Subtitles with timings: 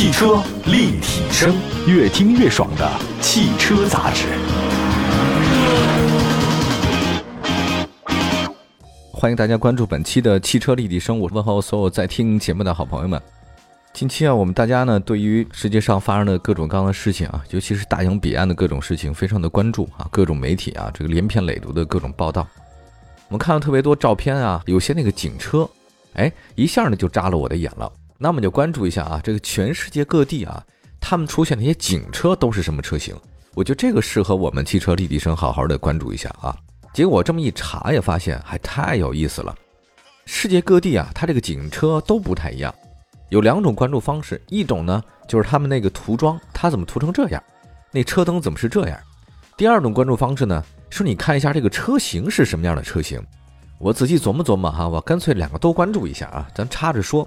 [0.00, 1.54] 汽车立体声，
[1.86, 4.28] 越听越爽的汽车杂志。
[9.12, 13.20] 欢迎大家关注本期的汽车立体声，我问候所有在听节目的好朋友们。
[13.92, 20.08] 近期啊，我们大家呢对于世界上发生的各种各样的事情啊，尤其是大洋彼岸的各种事情，非常的关注啊。
[20.10, 22.48] 各种媒体啊，这个连篇累牍的各种报道，
[23.28, 25.68] 我们看到特别多照片啊，有些那个警车，
[26.14, 27.92] 哎，一下呢就扎了我的眼了。
[28.22, 30.62] 那我们就关注一下啊，这个全世界各地啊，
[31.00, 33.16] 他们出现那些警车都是什么车型？
[33.54, 36.54] 我觉得这个适合我们汽车立体声好好的关注一下啊。
[36.92, 39.56] 结果这么一查也发现还太有意思了，
[40.26, 42.74] 世界各地啊，它这个警车都不太一样。
[43.30, 47.42] 有两种关注方式，一种呢就是他们那个涂装，它怎么涂成这样？
[47.90, 48.98] 那车灯怎么是这样？
[49.56, 53.18] 第二种关注方式呢，是你看一下这个车型是什么样的车型。
[53.78, 57.26] 我仔细琢磨琢磨哈，我干脆两个都关注一下啊，咱插着说。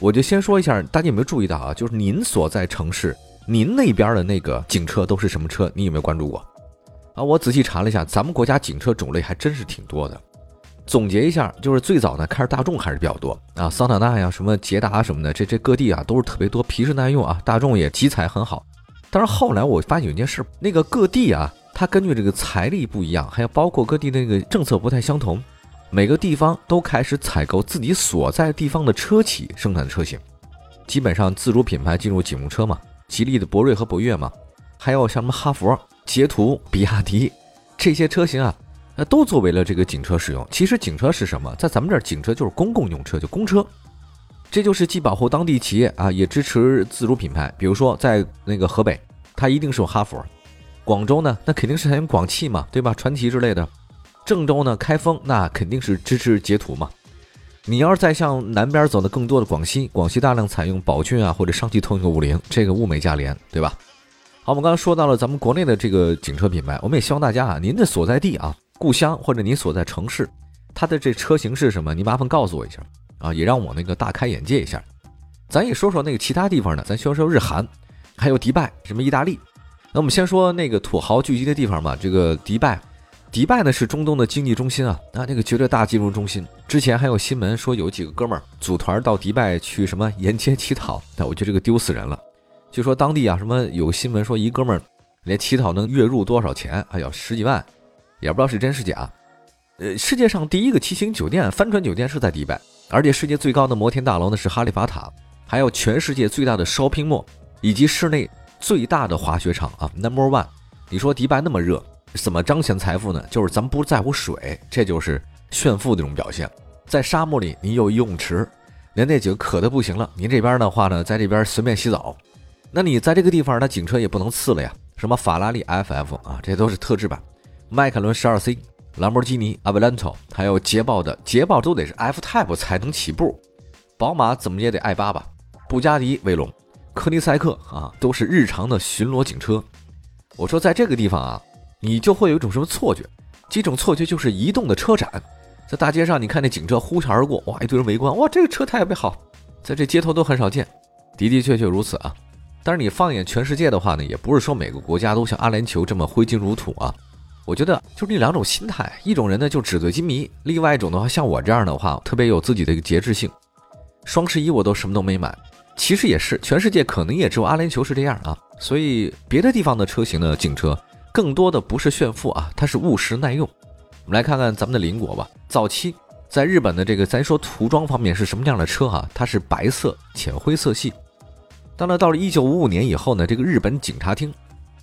[0.00, 1.72] 我就先说一下，大家有没有注意到啊？
[1.72, 5.70] 就是您所在城市，您那边的那个警车都是什么车？
[5.72, 6.44] 你有没有关注过？
[7.14, 10.20] 啊，我仔细查了一下，咱们国家警车种类还真是挺多的。
[10.84, 18.66] 总结一下，就是最早呢，开始大众还是比较多啊，桑塔纳呀、什么捷达什么的，这这各地啊都是特别多，皮实耐用啊，大众也题材很好。
[19.10, 25.40] 但是后来我发现有一件事，那个各地啊，它根据这个财力不一样，还有包括各地那个政策不太相同，
[25.94, 30.18] 每个地方都开始采购自己所在地方的车企生产的车型，
[30.88, 34.28] 基本上自主品牌进入警用车嘛，吉利的博瑞和博越嘛，
[34.76, 37.30] 还有像什么哈佛、捷途、比亚迪
[37.76, 38.52] 这些车型啊。
[38.96, 40.44] 那都作为了这个警车使用。
[40.50, 41.54] 其实警车是什么？
[41.54, 43.64] 在咱们这儿，警车就是公共用车，就公车。
[44.50, 47.54] 这就是既保护当地企业啊，也支持自主品牌。
[47.56, 49.00] 比如说在那个河北，
[49.36, 50.18] 它一定是有哈佛；
[50.82, 52.92] 广州呢，那肯定是采用广汽嘛，对吧？
[52.94, 53.68] 传祺之类的。
[54.24, 56.88] 郑州呢，开封那肯定是支持捷途嘛。
[57.66, 63.72] 你要是再向南边走的更多的广西，广西大量采用宝骏啊或者上汽通用五菱，这个物美价廉，对吧？
[64.42, 68.54] 好，我们刚刚说到了咱们国内的这个警车品牌，我们也希望大家啊，您的所在地啊。
[68.76, 70.28] 故乡或者您所在城市，
[70.74, 71.94] 它的这车型是什么？
[71.94, 72.82] 您麻烦告诉我一下
[73.18, 74.82] 啊，也让我那个大开眼界一下。
[75.48, 77.66] 咱也说说那个其他地方的，咱说说日韩，
[78.16, 79.38] 还有迪拜，什么意大利。
[79.92, 81.96] 那我们先说那个土豪聚集的地方吧。
[81.98, 82.78] 这个迪拜，
[83.34, 86.46] 迪拜呢是中东的经济中心啊，啊，那个绝对大金融中心。
[86.68, 92.16] 之前还有新闻说有几个哥们儿组团到迪拜去什么沿街乞讨，那我觉得这个丢死人了。
[92.70, 94.80] 据说当地啊，什么有新闻说一哥们儿
[95.24, 96.74] 连乞讨能月入多少钱？
[96.92, 97.62] 哎呀，十几万。
[98.20, 99.10] 也不知道是真是假，
[99.78, 105.12] 呃，世界上第一个七星酒店帆船酒店是在迪拜，而且世界最高的摩天大楼呢是哈利法塔，
[105.44, 107.24] 还有全世界最大的 shopping mall，
[107.60, 108.30] 以及室内
[108.60, 110.46] 最大的滑雪场啊，number one。
[110.88, 111.84] 你说迪拜那么热，
[112.14, 113.22] 怎么彰显财富呢？
[113.30, 115.20] 就是咱不在乎水，这就是
[115.50, 116.48] 炫富的一种表现。
[116.86, 118.48] 在沙漠里，你有游泳池，
[118.94, 122.16] 连那几个渴的不行了，您这边的话呢，在这边随便洗澡，
[122.70, 127.20] 那你在这个地方，那警车也不能次了呀，什么法拉利 FF 啊，这都是特制版。
[127.68, 128.56] 迈凯伦十二 C、
[128.98, 133.40] 兰博基尼 Avento，还有捷豹的捷豹都得是 F Type 才能起步，
[133.98, 135.26] 宝马怎么也得 i 八吧，
[135.68, 136.52] 布加迪威龙、
[136.92, 139.62] 科尼赛克啊，都是日常的巡逻警车。
[140.36, 141.42] 我说在这个地方啊，
[141.84, 143.04] 你就会有一种什么错觉？
[143.50, 145.22] 这种错觉就是移动的车展，
[145.68, 149.14] 在大街上你看那警车呼啸而过，哇，一堆人围观，哇，这个车特别好，
[149.62, 150.66] 在这街头都很少见，
[151.18, 152.14] 的的确确如此啊。
[152.62, 156.92] 但是你放眼全世界的话呢，也不是说每个国家都像阿联酋这么挥金如土啊。
[157.44, 163.30] 我觉得就是那两种心态，一种人呢就纸醉金迷，另外一种的话像我这样的话，特别有自己的一个节制性。
[164.06, 165.36] 双十一我都什么都没买，
[165.76, 168.34] 其实也是，全世界可能也只有阿联酋是这样啊。
[168.58, 170.78] 所以别的地方的车型呢，警车
[171.14, 173.48] 更多的不是炫富啊，它是务实耐用。
[174.04, 175.94] 我们来看看咱们的邻国吧，早期
[176.28, 179.08] 在日本的这个，咱说涂装方面是什么样的车哈？
[179.14, 180.92] 它是白色浅灰色系。
[181.76, 184.34] 当然到了一九五五年以后呢，这个日本警察厅。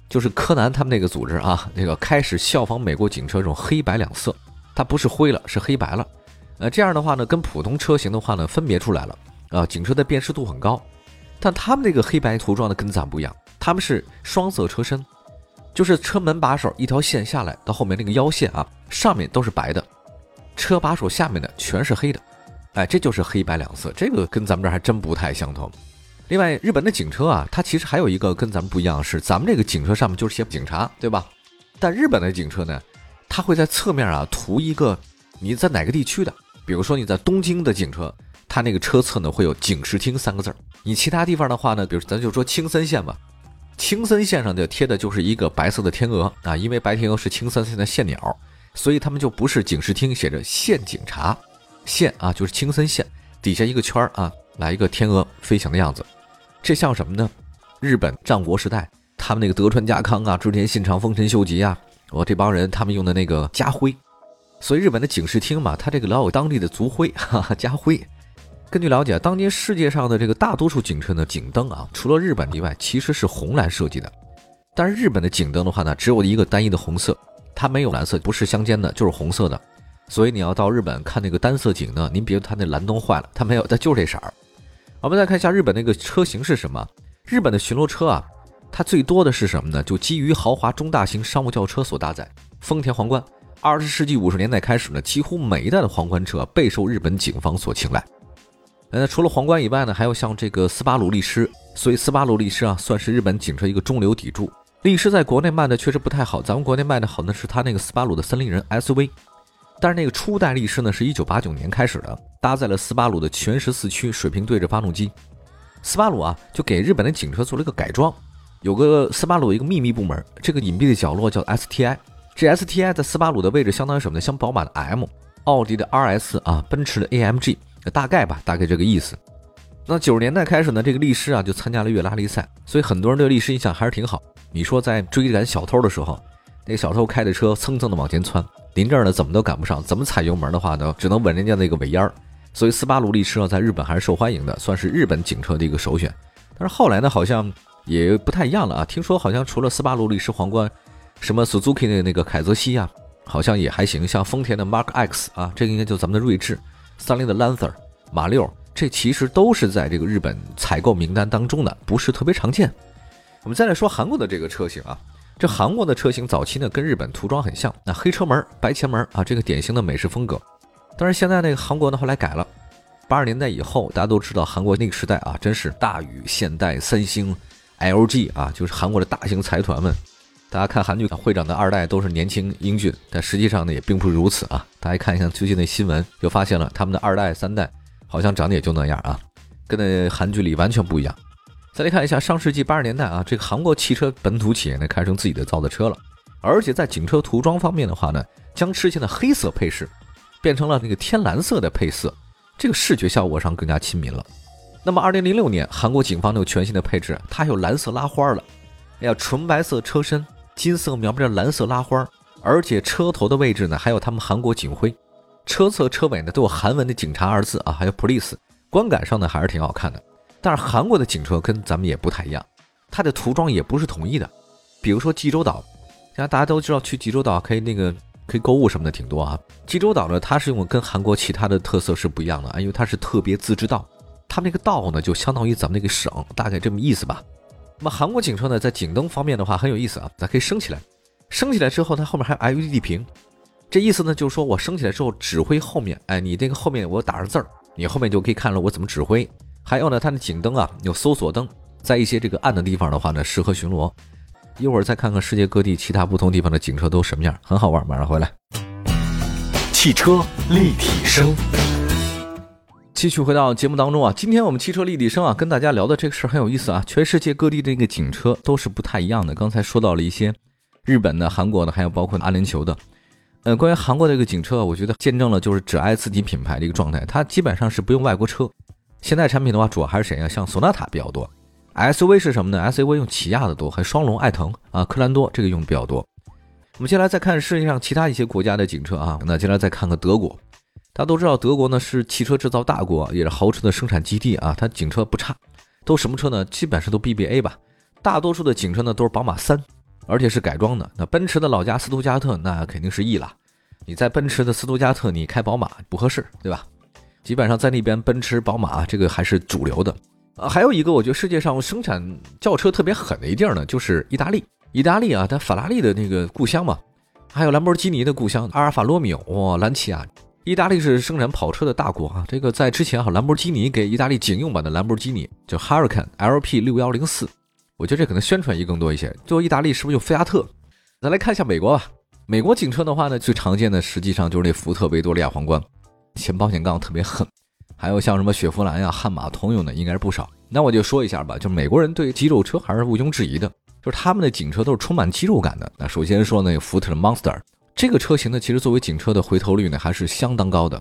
[0.08, 4.34] 就是柯南他们那个组织啊，那个开始效仿美国警车这种黑白两色，
[4.74, 6.06] 它不是灰了，是黑白了。
[6.60, 9.18] 呃，这样的话呢，跟普通车型的话呢，分别出来了
[9.50, 9.66] 啊。
[9.66, 10.82] 警车的辨识度很高，
[11.40, 15.02] 但他们那个黑白涂装的跟咱不一样，他们是双色车身，
[15.74, 19.86] 就是车门把手一条线下来到后面那个腰线啊，上面都是白的，
[20.56, 22.20] 车把手下面的全是黑的。
[22.74, 25.70] 哎，这就是黑白两色，这个跟咱们这儿还真不太相同。
[26.30, 31.26] 另外，日本的警车啊，它其实还有一个跟咱们不一样，是咱们这个警车上面就是写警察，对吧？
[31.80, 32.82] 但日本的警车呢，
[33.28, 34.98] 它会在侧面啊涂一个
[35.40, 36.34] 你在哪个地区的，
[36.66, 38.14] 比如说你在东京的警车，
[38.48, 40.56] 它那个车侧呢会有警视厅三个字儿。
[40.84, 43.18] 你其他地方的话呢，比如咱就说青森县吧，
[43.82, 48.38] 青森县上的贴的就是一个白色的天鹅啊，因为白天鹅是青森县的县鸟，
[48.76, 51.36] 所以他们就不是警视厅，写着县警察，
[51.84, 53.04] 县啊就是青森县
[53.42, 56.06] 底下一个圈儿啊，来一个天鹅飞翔的样子。
[56.62, 57.28] 这像什么呢？
[57.80, 58.88] 日本战国时代，
[59.18, 61.76] 他们那个德川家康啊、织田信长、丰臣秀吉啊，
[62.12, 63.94] 我这帮人他们用的那个家徽。
[64.60, 68.00] 所以日本的警视厅嘛，他这个老有当地的族徽，哈哈，家徽。
[68.72, 74.10] 根据了解，当今世界上的这个大多数警车的警灯啊，除了日本以外，其实是红蓝设计的。
[74.74, 77.16] 但是日本的警灯的话呢，只有一个单一的红色，
[77.54, 79.60] 它没有蓝色，不是相间的，就是红色的。
[80.08, 84.34] 所以你要到日本看那个单色警呢，您别它那蓝灯坏了，它没有，它就是这色儿。
[85.02, 86.88] 我们再看一下日本那个车型是什么？
[87.26, 88.24] 日本的巡逻车啊，
[88.72, 89.84] 它最多的是什么呢？
[89.84, 92.26] 就基于豪华中大型商务轿车所搭载
[92.62, 93.22] 丰田皇冠。
[93.60, 98.02] 二十世纪五十年代开始呢，几乎每一代的皇冠车备受日本警方所青睐。
[98.92, 104.52] 呃，除了皇冠以外呢，还有像这个斯巴鲁力狮，所以斯巴鲁力狮啊，算是日本警车一个中流砥柱。
[104.82, 109.10] 力狮在国内卖的确实不太好，咱们国内卖的好呢是它那个斯巴鲁的森林人 SUV。
[109.80, 115.10] 但是那个初代力狮呢，是一九八九年开始的，搭载了斯巴鲁的全时四驱水平对置发动机。
[115.82, 118.14] 斯巴鲁啊，就给日本的警车做了一个改装，
[118.62, 121.96] 有个斯巴鲁一个秘密部门，这个隐蔽的角落叫 STI。
[122.36, 124.22] 这 STI 在斯巴鲁的位置相当于什么呢？
[124.22, 125.06] 像宝马的 M、
[125.46, 127.58] 奥迪的 RS 啊、奔驰的 AMG，
[127.92, 129.18] 大概吧，大概这个意思。
[129.86, 134.22] 那九十年代开始呢，这个力狮啊就参加了越拉力赛，所以很多人对力狮印象还是挺好。
[134.52, 136.22] 你说在追赶小偷的时候，
[136.66, 138.46] 那个小偷开着车蹭蹭的往前窜，
[138.76, 142.14] 您这儿呢怎么都赶不上，怎么踩油门的话呢，只能稳人家那个尾烟儿。
[142.54, 146.14] 所以斯巴鲁力狮啊在日本还是受欢迎的，算是日本警车的一个首选。
[146.58, 147.52] 但是后来呢，好像
[147.86, 150.70] 也不太一样了啊，听说好像除了斯巴鲁力狮皇冠。
[151.20, 152.90] 什么 Suzuki 的那个凯泽西啊，
[153.26, 154.08] 好像也还行。
[154.08, 156.58] 像丰田的 Mark X 啊，这个应该就咱们的锐志。
[157.02, 157.72] 三菱的 Lancer、
[158.12, 162.72] 马六，这其实都是在这个日本采购名单当中的，不是特别常见。
[163.42, 164.96] 我们再来说韩国的这个车型啊，
[165.40, 170.40] 这韩国的车型早期呢跟日本涂装很像，那黑车门、白前门啊，这个典型的美式风格。
[170.96, 172.46] 但是现在那个韩国呢后来改了，
[173.08, 177.36] 八十年代以后，大家都知道韩国那个时代啊，真是大宇、现代、三星、
[177.80, 179.92] LG 啊，就是韩国的大型财团们。
[180.52, 184.66] 大家看韩剧会长的二代都是年轻英俊，但实际上呢也并不如此啊！
[184.82, 187.72] 大家看一下最近的新闻，就发现了他们的二代、三代
[188.06, 189.18] 好像长得也就那样啊，
[189.66, 191.16] 跟那韩剧里完全不一样。
[191.74, 195.96] 再来看一下上世纪八十年代啊，这个韩国汽车本土企业呢开成自己的造的车了，
[196.42, 198.22] 而且在警车涂装方面的话呢，
[198.54, 199.88] 将之前的黑色配饰
[200.42, 202.14] 变成了那个天蓝色的配色，
[202.58, 204.22] 这个视觉效果上更加亲民了。
[204.84, 208.44] 那么二零零六年，韩国警方有全新的配置，它有蓝色拉花了，
[209.00, 210.26] 哎呀，纯白色车身。
[210.56, 212.08] 金色描边蓝色拉花，
[212.42, 214.96] 而且车头的位置呢，还有他们韩国警徽，
[215.46, 218.34] 车侧车尾呢都有韩文的“警察”二字啊，还有 “police”，
[218.70, 220.02] 观感上呢还是挺好看的。
[220.42, 222.46] 但是韩国的警车跟咱们也不太一样，
[222.90, 224.30] 它的涂装也不是统一的。
[224.82, 225.64] 比如说济州岛，
[226.08, 227.94] 现在大家都知道去济州岛可以那个
[228.26, 229.40] 可以购物什么的挺多啊。
[229.66, 233.88] 济州岛呢，它是用跟韩国其他的特色是不一样的啊，因为它是特别自治道，
[234.28, 237.24] 它那个道呢就相当于咱们那个省，大概这么意思吧。
[237.84, 240.80] 那么韩国警车呢，在警灯方面的话很有意思啊，咱可以升起来，
[241.30, 243.04] 升起来之后，它后面还有 LED 屏，
[243.72, 249.28] 这意思呢就是说我升起来之后，指挥后面，哎，你这个后面我打上字儿，你后面就可以看了我怎么指挥。
[249.64, 251.50] 还有呢，它的警灯啊有搜索灯，
[251.82, 253.92] 在一些这个暗的地方的话呢，适合巡逻。
[254.60, 258.32] 一会儿再看看世界各地其他不同地方的警车都什么样，很好玩，马上回来。
[259.74, 261.34] 汽车立体声。
[262.94, 266.84] 继续回到节目当中啊，今天我们汽车立体声啊，跟大家聊的这个事儿很有意思啊。
[266.86, 269.34] 全世界各地的这个警车都是不太一样的。
[269.34, 270.32] 刚才说到了一些
[270.84, 272.78] 日本的、韩国的，还有包括阿联酋的。
[273.44, 278.48] 呃，关于韩国这个警车，我觉得见证了就是只爱自己品牌的一个状态，它基本上是不用外国车。
[279.02, 280.28] 现在产品的话，主要还是谁呀？
[280.28, 281.28] 像索纳塔比较多。
[281.74, 286.06] SUV 是什么呢？SUV 用起亚的多，还有双龙、爱腾啊、科兰多这个用的比较多。
[286.78, 290.38] 我们接下来再看世界上其他一些国家的警车啊，那接下来再看看德国。
[290.94, 294.54] 大家都知道，德国呢是汽车制造大国，也是豪车的生产基地啊。
[294.58, 295.34] 它警车不差，
[295.86, 296.44] 都什么车呢？
[296.46, 297.58] 基本上都 BBA 吧。
[298.02, 299.58] 大多数的警车呢都是宝马三，
[300.06, 300.92] 而且是改装的。
[300.98, 303.32] 那奔驰的老家斯图加特，那肯定是 E 了。
[303.86, 306.66] 你在奔驰的斯图加特，你开宝马不合适，对吧？
[307.24, 309.96] 基本上在那边，奔驰、宝马这个还是主流的。
[310.36, 312.04] 啊，还有一个，我觉得世界上生产
[312.40, 314.44] 轿车特别狠的一地儿呢，就是意大利。
[314.72, 316.78] 意大利啊，它法拉利的那个故乡嘛，
[317.32, 320.06] 还有兰博基尼的故乡，阿尔法罗密欧、哇，兰奇亚。
[320.44, 327.30] 意大利是生产跑车的大国啊，这个在之前哈，兰博基尼给意大利警用版的兰博基尼就 Hurricane LP 六幺零四，
[327.78, 329.16] 我觉得这可能宣传意义更多一些。
[329.24, 330.44] 最后意大利是不是用菲亚特？
[331.00, 331.86] 咱来看一下美国吧。
[332.26, 335.62] 美国警车的话呢，最常见的实际上就是那福特维多利亚皇冠，
[336.16, 337.28] 前保险杠特别狠，
[337.76, 340.28] 还有像什么雪佛兰呀、悍马通用的应该是不少。
[340.50, 343.48] 那我就说一下吧，就美国人对肌肉车还是毋庸置疑的，
[343.80, 345.72] 就是他们的警车都是充满肌肉感的。
[345.78, 347.40] 那首先说那个福特的 Monster。
[347.82, 350.80] 这个车型呢，其实作为警车的回头率呢，还是相当高的。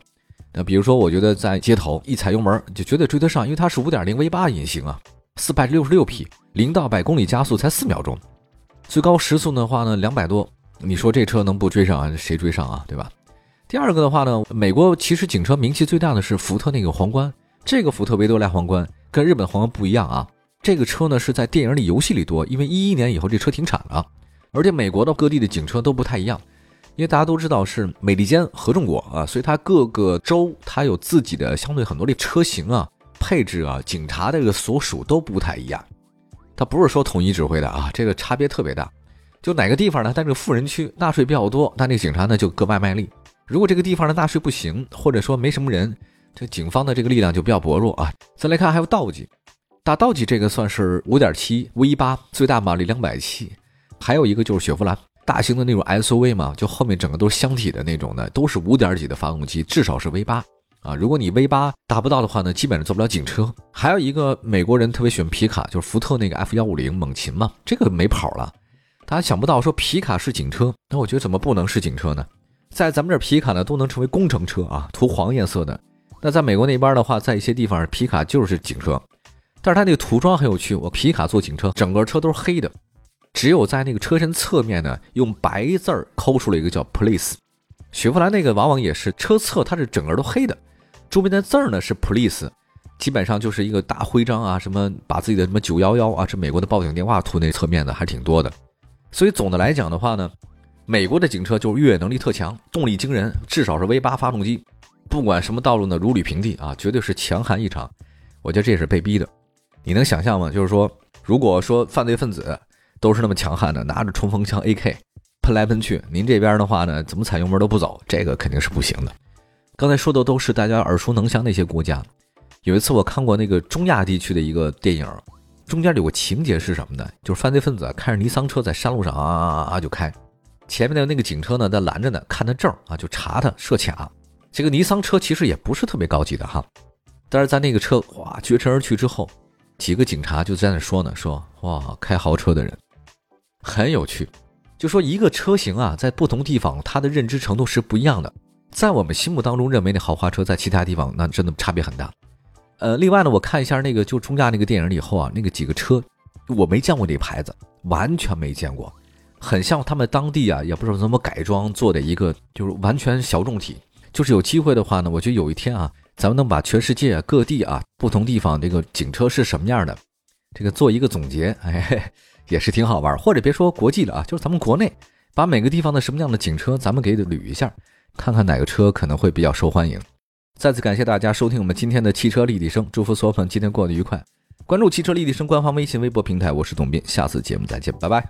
[0.52, 5.00] 那比如说，我觉得在街头一踩油门就绝对追得上，因为它是五点零 V 八引擎啊。
[5.37, 8.19] 四百六十六匹，零到百公里加速才四秒钟，
[8.87, 10.47] 最高时速的话呢两百多。
[10.78, 12.14] 你说这车能不追上啊？
[12.19, 12.85] 谁追上啊？
[12.87, 13.11] 对吧？
[13.66, 17.33] 第二个的话呢，美国其实警车名气最大的是福特那个皇冠，
[17.64, 20.28] 这个福特维多利亚皇冠跟日本皇冠不一样啊。
[20.62, 24.07] 这个车呢是在电影里、游戏里多，因为一一年以后这车停产了。
[24.52, 26.38] 而且美国的各地的警车都不太一样，
[26.97, 32.87] 因为大家都知道是美利坚合众国啊，所以它各个州它有自己的相对很多的车型啊、
[33.19, 35.83] 配置啊、警察的这个所属都不太一样。
[36.57, 38.91] 它不是说统一指挥的啊，这个差别特别大。
[39.41, 40.13] 就哪个地方呢？
[40.15, 43.09] 它这个富人区纳税比较多，那那个警察呢就格外卖力。
[43.47, 45.97] 如果这个地方的纳税不行，或者说没什么人，
[46.35, 48.13] 这警方的这个力量就比较薄弱啊。
[48.37, 49.27] 再来看还有道奇，
[49.83, 53.51] 大道奇这个算是五点七 V 八，最大马力两百七。
[53.99, 54.97] 还有一个就是雪佛兰
[55.31, 60.45] 大型的那种 SUV 嘛，就后面整个都是箱体的那种的，都是五点几的发动机，至少是 V 八
[60.83, 60.93] 啊。
[60.97, 63.55] 如果你 V 八达不到的话呢，基本上做不了警车。
[63.71, 68.53] 还有一个美国人特别喜欢皮卡，就是福特那个 F 幺五零猛禽嘛，这个没跑了。
[69.07, 72.27] 大家想不到说皮卡是警车，那我觉得怎么不能是警车呢？
[72.75, 75.79] 在咱们这皮卡呢都能成为工程车啊，涂黄颜色的。
[76.21, 79.01] 那在美国那边的话，在一些地方皮卡就是警车，
[79.63, 82.69] 但是它那个涂装很有趣，我皮卡做警车，整个车都是黑的。
[83.33, 87.35] 只有在那个车身侧面呢，用白字儿抠出了一个叫 Police。
[87.93, 90.57] 雪佛兰那个往往也是车侧，它是整个都黑的，
[91.09, 92.49] 周边的字儿呢是 Police，
[92.99, 98.53] 基本上就是一个大徽章啊，什么把自己的什么九幺幺啊，这美国的报警电话涂那侧面的还挺多的。
[99.11, 100.31] 所以总的来讲的话呢，
[100.87, 104.63] 美国的警车就是越野能力特强，动力惊人，至少是 V 八发动机，
[105.09, 107.91] 不管什么道路呢，如履平地啊，绝对是强悍异常。
[108.43, 109.29] 我觉得这也是被逼的。
[109.83, 110.51] 你能想象吗？
[110.51, 110.91] 就是说，
[111.25, 112.59] 如果说犯罪分子。
[113.00, 114.97] 都是那么强悍的，拿着冲锋枪 AK
[115.42, 116.02] 喷来喷去。
[116.11, 119.12] 您这边的话呢，怎么踩油门都不走，这个肯定是不行的。
[119.76, 122.02] 刚才说的都是大家耳熟能详那些国家。
[122.64, 125.07] 有一次我看过那个中亚地区的一个电影，
[125.66, 127.09] 中间有个情节是什么呢？
[127.23, 130.12] 就是犯罪分子开着尼桑车在山路上啊啊啊啊就开，
[130.69, 134.11] 前面的那个警车呢在拦着呢，看他证啊就查他设卡。
[134.52, 136.62] 这个尼桑车其实也不是特别高级的哈，
[137.30, 139.30] 但是在那个车哇绝尘而去之后，
[139.78, 142.76] 几个警察就在那说呢，说哇开豪车的人。
[143.62, 144.29] 很有趣，
[144.79, 148.33] 就说一个车型啊，在不同地方它的认知程度是不一样的。
[148.71, 152.11] 在我们心目当中认为那豪华车，在其他地方那真的差别很大。
[152.79, 156.02] 呃，另外呢，我看一下那个就中亚那个电影以后啊，那个几个车
[156.49, 158.93] 我没见过这牌子，完全没见过，
[159.38, 163.76] 很像他们当地啊，也不知道怎么改装做的一个，就是完全小众体。
[164.12, 169.97] 就是有机会的话呢，我觉得有一天啊，咱们能把全世界各地啊不同地方这个警车是什么样的，
[170.57, 172.12] 这个做一个总结，哎。
[172.49, 174.92] 也是挺好玩，或者别说国际了啊，就是咱们国内，
[175.37, 177.73] 把每个地方的什么样的警车，咱们给捋一下，
[178.16, 180.00] 看看哪个车可能会比较受欢迎。
[180.59, 184.21] 再次感谢大家收听我们今天的汽车立体声，祝福所有朋友今天过得愉快。
[184.66, 188.28] 关注汽车立体声官方微信、微博平台，我是董斌，下次节目再见，拜拜。